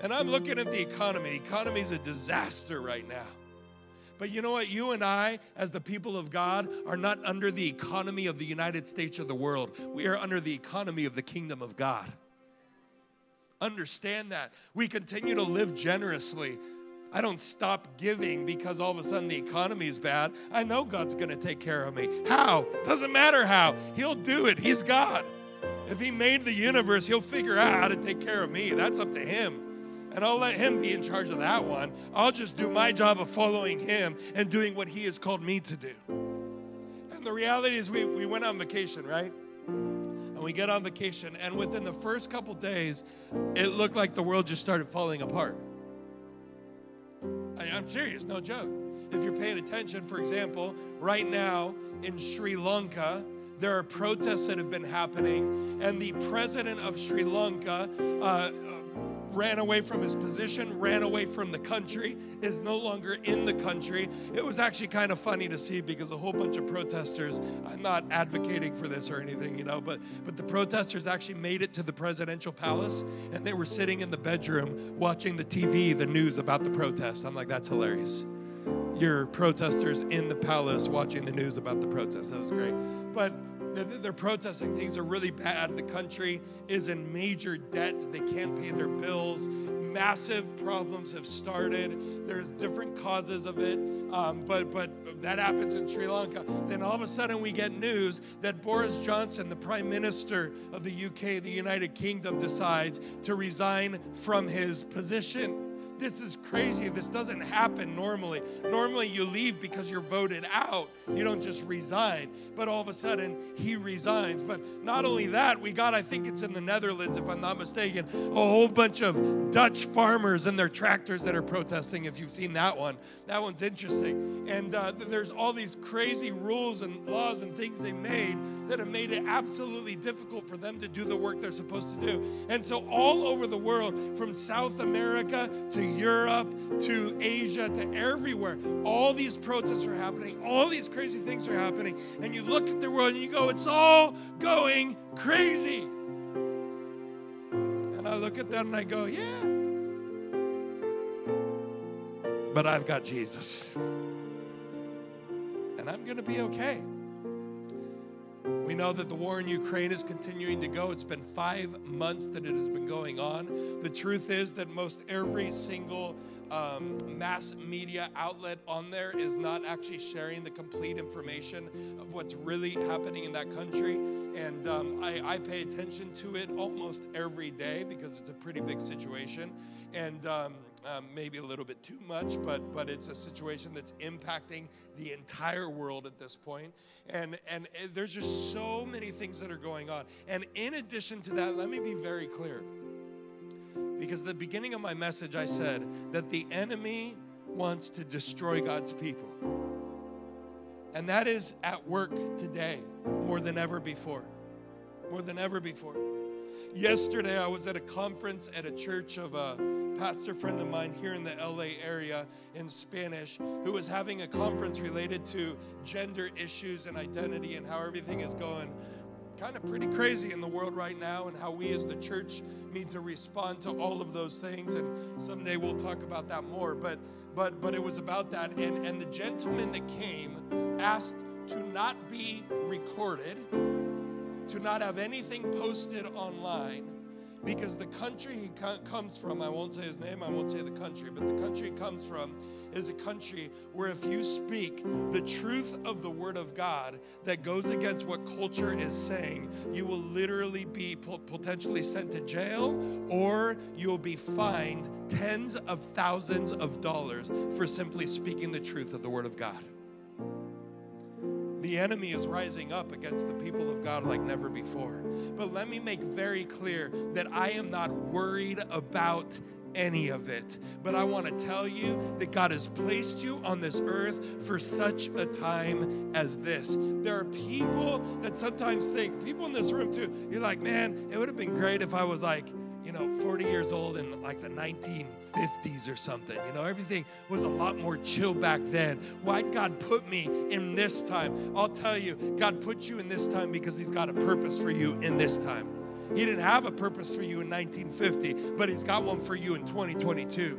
[0.00, 1.30] And I'm looking at the economy.
[1.30, 3.26] The economy is a disaster right now.
[4.18, 4.68] But you know what?
[4.68, 8.44] You and I, as the people of God, are not under the economy of the
[8.44, 9.70] United States or the world.
[9.94, 12.10] We are under the economy of the kingdom of God.
[13.60, 14.52] Understand that.
[14.74, 16.58] We continue to live generously.
[17.12, 20.32] I don't stop giving because all of a sudden the economy is bad.
[20.52, 22.08] I know God's going to take care of me.
[22.28, 22.66] How?
[22.84, 23.74] Doesn't matter how.
[23.96, 24.58] He'll do it.
[24.58, 25.24] He's God.
[25.88, 28.70] If He made the universe, He'll figure out how to take care of me.
[28.70, 29.67] That's up to Him
[30.12, 31.92] and I'll let him be in charge of that one.
[32.14, 35.60] I'll just do my job of following him and doing what he has called me
[35.60, 35.94] to do.
[36.08, 39.32] And the reality is, we, we went on vacation, right?
[39.66, 43.04] And we get on vacation, and within the first couple days,
[43.54, 45.56] it looked like the world just started falling apart.
[47.58, 48.68] I, I'm serious, no joke.
[49.10, 53.24] If you're paying attention, for example, right now in Sri Lanka,
[53.58, 57.88] there are protests that have been happening, and the president of Sri Lanka
[58.22, 58.50] uh,
[59.38, 63.54] ran away from his position, ran away from the country, is no longer in the
[63.54, 64.08] country.
[64.34, 67.80] It was actually kind of funny to see because a whole bunch of protesters, I'm
[67.80, 71.72] not advocating for this or anything, you know, but but the protesters actually made it
[71.74, 76.06] to the presidential palace and they were sitting in the bedroom watching the TV, the
[76.06, 77.24] news about the protest.
[77.24, 78.26] I'm like, that's hilarious.
[78.96, 82.32] Your protesters in the palace watching the news about the protest.
[82.32, 82.74] That was great.
[83.14, 83.32] But
[83.74, 84.76] they're protesting.
[84.76, 85.76] Things are really bad.
[85.76, 88.12] The country is in major debt.
[88.12, 89.48] They can't pay their bills.
[89.48, 92.28] Massive problems have started.
[92.28, 93.78] There's different causes of it,
[94.12, 94.90] um, but but
[95.22, 96.44] that happens in Sri Lanka.
[96.66, 100.84] Then all of a sudden we get news that Boris Johnson, the Prime Minister of
[100.84, 105.67] the UK, the United Kingdom, decides to resign from his position.
[105.98, 106.88] This is crazy.
[106.88, 108.40] This doesn't happen normally.
[108.70, 110.90] Normally, you leave because you're voted out.
[111.12, 112.30] You don't just resign.
[112.56, 114.42] But all of a sudden, he resigns.
[114.42, 117.58] But not only that, we got, I think it's in the Netherlands, if I'm not
[117.58, 122.04] mistaken, a whole bunch of Dutch farmers and their tractors that are protesting.
[122.04, 124.46] If you've seen that one, that one's interesting.
[124.48, 128.36] And uh, there's all these crazy rules and laws and things they made
[128.68, 132.06] that have made it absolutely difficult for them to do the work they're supposed to
[132.06, 132.46] do.
[132.48, 138.58] And so, all over the world, from South America to Europe to Asia to everywhere,
[138.84, 141.98] all these protests are happening, all these crazy things are happening.
[142.22, 145.86] And you look at the world and you go, it's all going crazy.
[147.52, 149.44] And I look at that and I go, yeah.
[152.54, 153.74] But I've got Jesus.
[153.76, 156.82] And I'm going to be okay.
[158.68, 160.90] We know that the war in Ukraine is continuing to go.
[160.90, 163.80] It's been five months that it has been going on.
[163.80, 166.14] The truth is that most every single
[166.50, 172.34] um, mass media outlet on there is not actually sharing the complete information of what's
[172.34, 173.94] really happening in that country.
[174.36, 178.60] And um, I, I, pay attention to it almost every day because it's a pretty
[178.60, 179.50] big situation.
[179.94, 180.52] And um,
[180.88, 185.12] um, maybe a little bit too much, but but it's a situation that's impacting the
[185.12, 186.72] entire world at this point.
[187.10, 190.04] And and there's just so many things that are going on.
[190.28, 192.62] And in addition to that, let me be very clear.
[193.98, 198.92] Because the beginning of my message, I said that the enemy wants to destroy God's
[198.92, 199.28] people.
[200.94, 202.80] And that is at work today
[203.26, 204.24] more than ever before.
[205.10, 205.96] More than ever before.
[206.78, 209.56] Yesterday, I was at a conference at a church of a
[209.98, 214.28] pastor friend of mine here in the LA area in Spanish who was having a
[214.28, 218.72] conference related to gender issues and identity and how everything is going.
[219.40, 222.42] Kind of pretty crazy in the world right now and how we as the church
[222.72, 226.76] need to respond to all of those things and someday we'll talk about that more.
[226.76, 227.00] But
[227.34, 231.16] but but it was about that and and the gentleman that came asked
[231.48, 233.36] to not be recorded
[234.48, 236.86] to not have anything posted online
[237.44, 238.50] because the country he
[238.84, 241.70] comes from, I won't say his name, I won't say the country, but the country
[241.70, 242.34] he comes from
[242.72, 247.42] is a country where if you speak the truth of the Word of God that
[247.42, 253.56] goes against what culture is saying, you will literally be potentially sent to jail or
[253.76, 259.10] you'll be fined tens of thousands of dollars for simply speaking the truth of the
[259.10, 259.62] Word of God.
[261.68, 265.02] The enemy is rising up against the people of God like never before.
[265.36, 269.38] But let me make very clear that I am not worried about
[269.74, 270.58] any of it.
[270.82, 274.58] But I want to tell you that God has placed you on this earth for
[274.58, 276.78] such a time as this.
[276.80, 281.18] There are people that sometimes think, people in this room too, you're like, man, it
[281.18, 282.46] would have been great if I was like
[282.84, 286.38] you know, 40 years old in like the 1950s or something.
[286.46, 288.98] You know, everything was a lot more chill back then.
[289.22, 291.56] Why'd God put me in this time?
[291.56, 294.70] I'll tell you, God put you in this time because He's got a purpose for
[294.70, 295.68] you in this time.
[296.14, 299.54] He didn't have a purpose for you in 1950, but He's got one for you
[299.54, 300.58] in 2022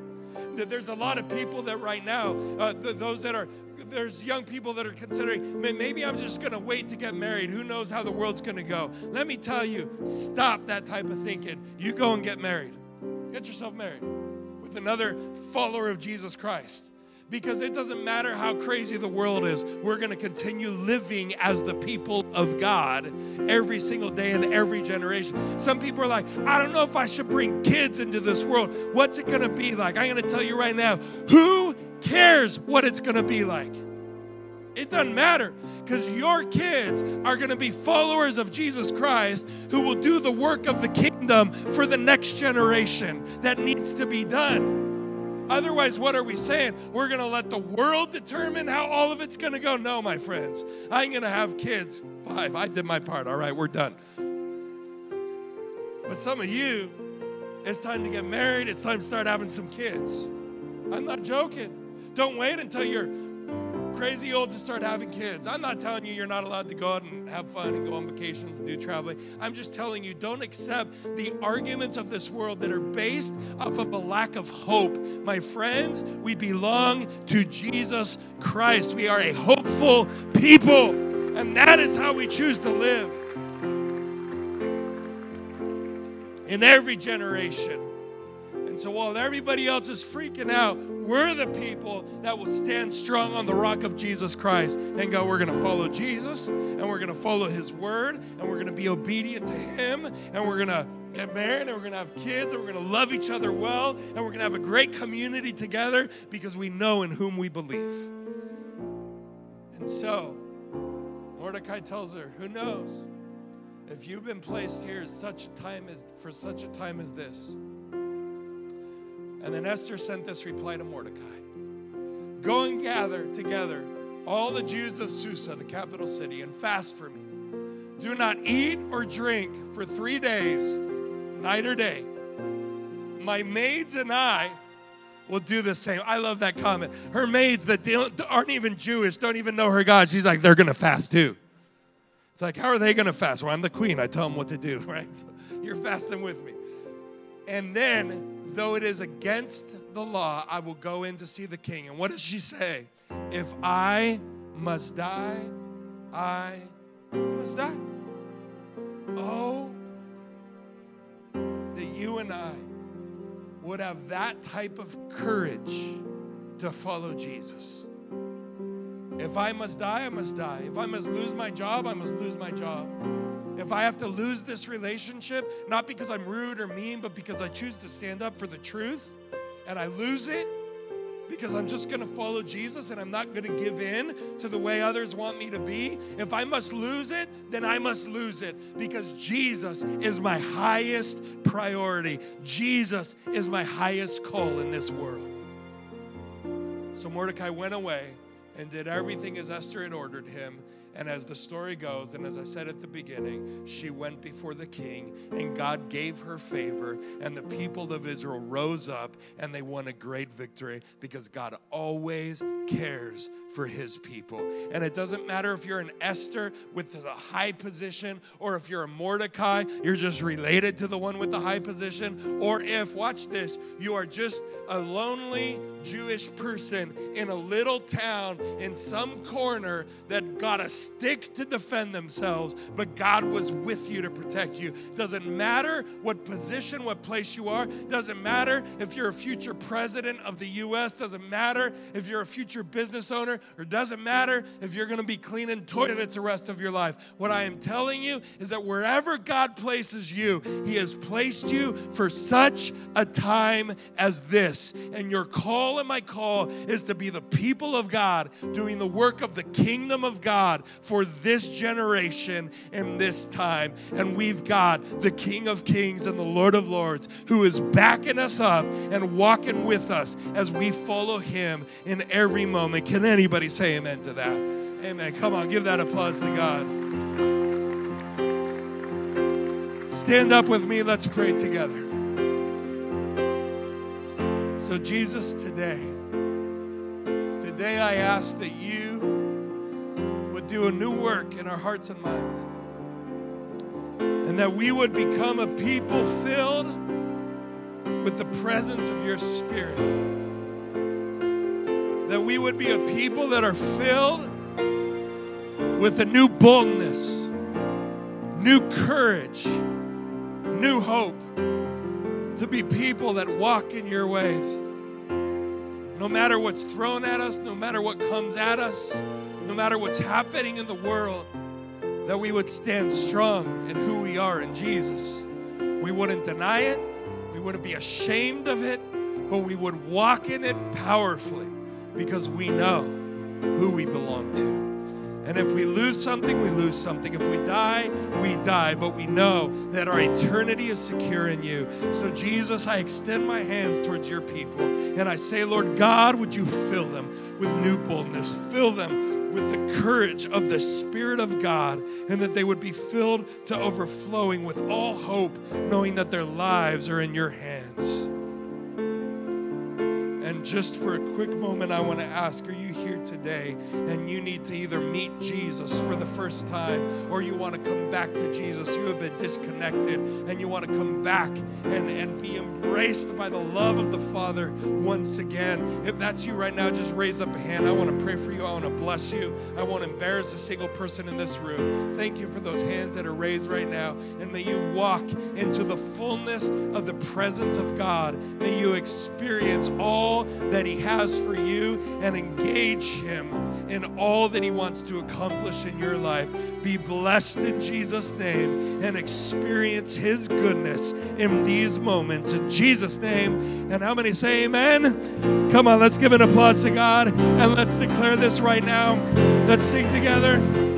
[0.55, 3.47] there's a lot of people that right now, uh, th- those that are,
[3.89, 7.49] there's young people that are considering, maybe I'm just going to wait to get married.
[7.49, 8.91] Who knows how the world's going to go?
[9.11, 11.61] Let me tell you, stop that type of thinking.
[11.77, 12.73] You go and get married.
[13.31, 14.01] Get yourself married
[14.61, 15.17] with another
[15.51, 16.89] follower of Jesus Christ
[17.29, 21.61] because it doesn't matter how crazy the world is, we're going to continue living as
[21.61, 23.11] the people of God
[23.49, 25.59] every single day in every generation.
[25.59, 28.71] Some people are like, I don't know if I should bring kids into this world.
[28.93, 29.97] What's it going to be like?
[29.97, 30.97] I'm going to tell you right now
[31.29, 33.73] who cares what it's going to be like?
[34.75, 39.81] It doesn't matter because your kids are going to be followers of Jesus Christ who
[39.81, 44.23] will do the work of the kingdom for the next generation that needs to be
[44.23, 45.47] done.
[45.49, 46.75] Otherwise, what are we saying?
[46.93, 49.77] We're going to let the world determine how all of it's going to go?
[49.77, 50.63] No, my friends.
[50.91, 52.03] I'm going to have kids.
[52.23, 52.55] Five.
[52.55, 53.27] I did my part.
[53.27, 53.95] All right, we're done.
[56.07, 56.89] But some of you,
[57.65, 58.69] it's time to get married.
[58.69, 60.25] It's time to start having some kids.
[60.91, 61.78] I'm not joking.
[62.15, 63.09] Don't wait until you're
[63.99, 65.45] crazy old to start having kids.
[65.45, 67.95] I'm not telling you you're not allowed to go out and have fun and go
[67.95, 69.19] on vacations and do traveling.
[69.41, 73.77] I'm just telling you don't accept the arguments of this world that are based off
[73.77, 74.97] of a lack of hope.
[75.23, 78.95] My friends, we belong to Jesus Christ.
[78.95, 80.91] We are a hopeful people,
[81.37, 83.11] and that is how we choose to live.
[86.47, 87.88] In every generation.
[88.79, 93.33] And so while everybody else is freaking out, we're the people that will stand strong
[93.33, 96.97] on the rock of Jesus Christ and go, we're going to follow Jesus and we're
[96.97, 100.55] going to follow his word and we're going to be obedient to him and we're
[100.55, 103.13] going to get married and we're going to have kids and we're going to love
[103.13, 107.03] each other well and we're going to have a great community together because we know
[107.03, 108.07] in whom we believe.
[109.77, 110.37] And so,
[111.37, 113.03] Mordecai tells her, who knows?
[113.91, 117.57] If you've been placed here such a time as for such a time as this,
[119.43, 121.25] and then Esther sent this reply to Mordecai
[122.41, 123.85] Go and gather together
[124.25, 127.21] all the Jews of Susa, the capital city, and fast for me.
[127.99, 132.05] Do not eat or drink for three days, night or day.
[133.19, 134.51] My maids and I
[135.27, 136.01] will do the same.
[136.05, 136.93] I love that comment.
[137.11, 137.87] Her maids that
[138.29, 141.35] aren't even Jewish, don't even know her God, she's like, they're going to fast too.
[142.33, 143.43] It's like, how are they going to fast?
[143.43, 143.99] Well, I'm the queen.
[143.99, 145.13] I tell them what to do, right?
[145.13, 145.27] So
[145.61, 146.53] you're fasting with me.
[147.49, 151.57] And then though it is against the law, I will go in to see the
[151.57, 151.87] king.
[151.87, 152.85] And what does she say?
[153.31, 154.19] If I
[154.55, 155.41] must die,
[156.13, 156.53] I
[157.11, 157.75] must die.
[159.17, 159.71] Oh,
[161.33, 162.53] that you and I
[163.63, 165.95] would have that type of courage
[166.59, 167.87] to follow Jesus.
[169.17, 170.61] If I must die, I must die.
[170.67, 172.87] If I must lose my job, I must lose my job.
[173.59, 177.41] If I have to lose this relationship, not because I'm rude or mean, but because
[177.41, 179.09] I choose to stand up for the truth
[179.67, 180.47] and I lose it
[181.29, 184.47] because I'm just going to follow Jesus and I'm not going to give in to
[184.47, 185.97] the way others want me to be.
[186.17, 191.21] If I must lose it, then I must lose it because Jesus is my highest
[191.43, 192.19] priority.
[192.43, 195.27] Jesus is my highest call in this world.
[196.93, 198.09] So Mordecai went away
[198.57, 200.59] and did everything as Esther had ordered him.
[200.95, 204.53] And as the story goes, and as I said at the beginning, she went before
[204.53, 209.53] the king, and God gave her favor, and the people of Israel rose up and
[209.53, 214.39] they won a great victory because God always cares for his people.
[214.71, 218.83] And it doesn't matter if you're an Esther with a high position or if you're
[218.83, 223.27] a Mordecai, you're just related to the one with the high position, or if, watch
[223.27, 229.85] this, you are just a lonely Jewish person in a little town in some corner
[230.07, 234.73] that got a stick to defend themselves, but God was with you to protect you.
[234.95, 240.19] Doesn't matter what position, what place you are, doesn't matter if you're a future president
[240.21, 244.75] of the US, doesn't matter if you're a future business owner, or doesn't matter if
[244.75, 246.95] you're going to be cleaning toilets the rest of your life.
[247.17, 251.73] What I am telling you is that wherever God places you, He has placed you
[251.93, 254.73] for such a time as this.
[254.93, 258.87] And your call and my call is to be the people of God doing the
[258.87, 263.73] work of the kingdom of God for this generation and this time.
[263.93, 268.19] And we've got the King of Kings and the Lord of Lords who is backing
[268.19, 272.85] us up and walking with us as we follow Him in every moment.
[272.85, 273.28] Can anybody?
[273.29, 274.33] Anybody say amen to that?
[274.83, 275.13] Amen.
[275.13, 276.65] Come on, give that applause to God.
[279.93, 280.81] Stand up with me.
[280.81, 281.79] Let's pray together.
[284.59, 285.79] So, Jesus, today,
[287.39, 288.97] today I ask that you
[290.33, 292.43] would do a new work in our hearts and minds.
[293.99, 296.65] And that we would become a people filled
[298.03, 300.18] with the presence of your Spirit.
[302.09, 304.27] That we would be a people that are filled
[305.79, 307.29] with a new boldness,
[308.39, 314.55] new courage, new hope to be people that walk in your ways.
[315.99, 318.95] No matter what's thrown at us, no matter what comes at us,
[319.45, 321.27] no matter what's happening in the world,
[322.07, 325.21] that we would stand strong in who we are in Jesus.
[325.59, 326.79] We wouldn't deny it,
[327.35, 328.81] we wouldn't be ashamed of it,
[329.29, 331.45] but we would walk in it powerfully
[331.95, 332.83] because we know
[333.41, 334.69] who we belong to.
[335.29, 337.13] And if we lose something, we lose something.
[337.13, 338.73] If we die, we die.
[338.73, 341.67] But we know that our eternity is secure in you.
[341.93, 344.61] So, Jesus, I extend my hands towards your people.
[344.61, 348.33] And I say, Lord God, would you fill them with new boldness?
[348.51, 352.71] Fill them with the courage of the Spirit of God, and that they would be
[352.71, 358.08] filled to overflowing with all hope, knowing that their lives are in your hands.
[360.49, 364.21] Just for a quick moment, I want to ask Are you here today and you
[364.21, 368.13] need to either meet Jesus for the first time or you want to come back
[368.13, 368.75] to Jesus?
[368.75, 371.29] You have been disconnected and you want to come back
[371.63, 375.59] and, and be embraced by the love of the Father once again.
[375.85, 377.67] If that's you right now, just raise up a hand.
[377.67, 378.45] I want to pray for you.
[378.45, 379.35] I want to bless you.
[379.57, 381.91] I won't embarrass a single person in this room.
[381.91, 383.91] Thank you for those hands that are raised right now.
[384.19, 385.03] And may you walk
[385.35, 388.17] into the fullness of the presence of God.
[388.39, 393.33] May you experience all that He has for you and engage Him
[393.69, 396.29] in all that He wants to accomplish in your life.
[396.63, 402.33] Be blessed in Jesus' name and experience His goodness in these moments.
[402.33, 403.71] In Jesus' name.
[403.71, 405.49] And how many say amen?
[405.51, 408.95] Come on, let's give an applause to God and let's declare this right now.
[409.45, 410.68] Let's sing together.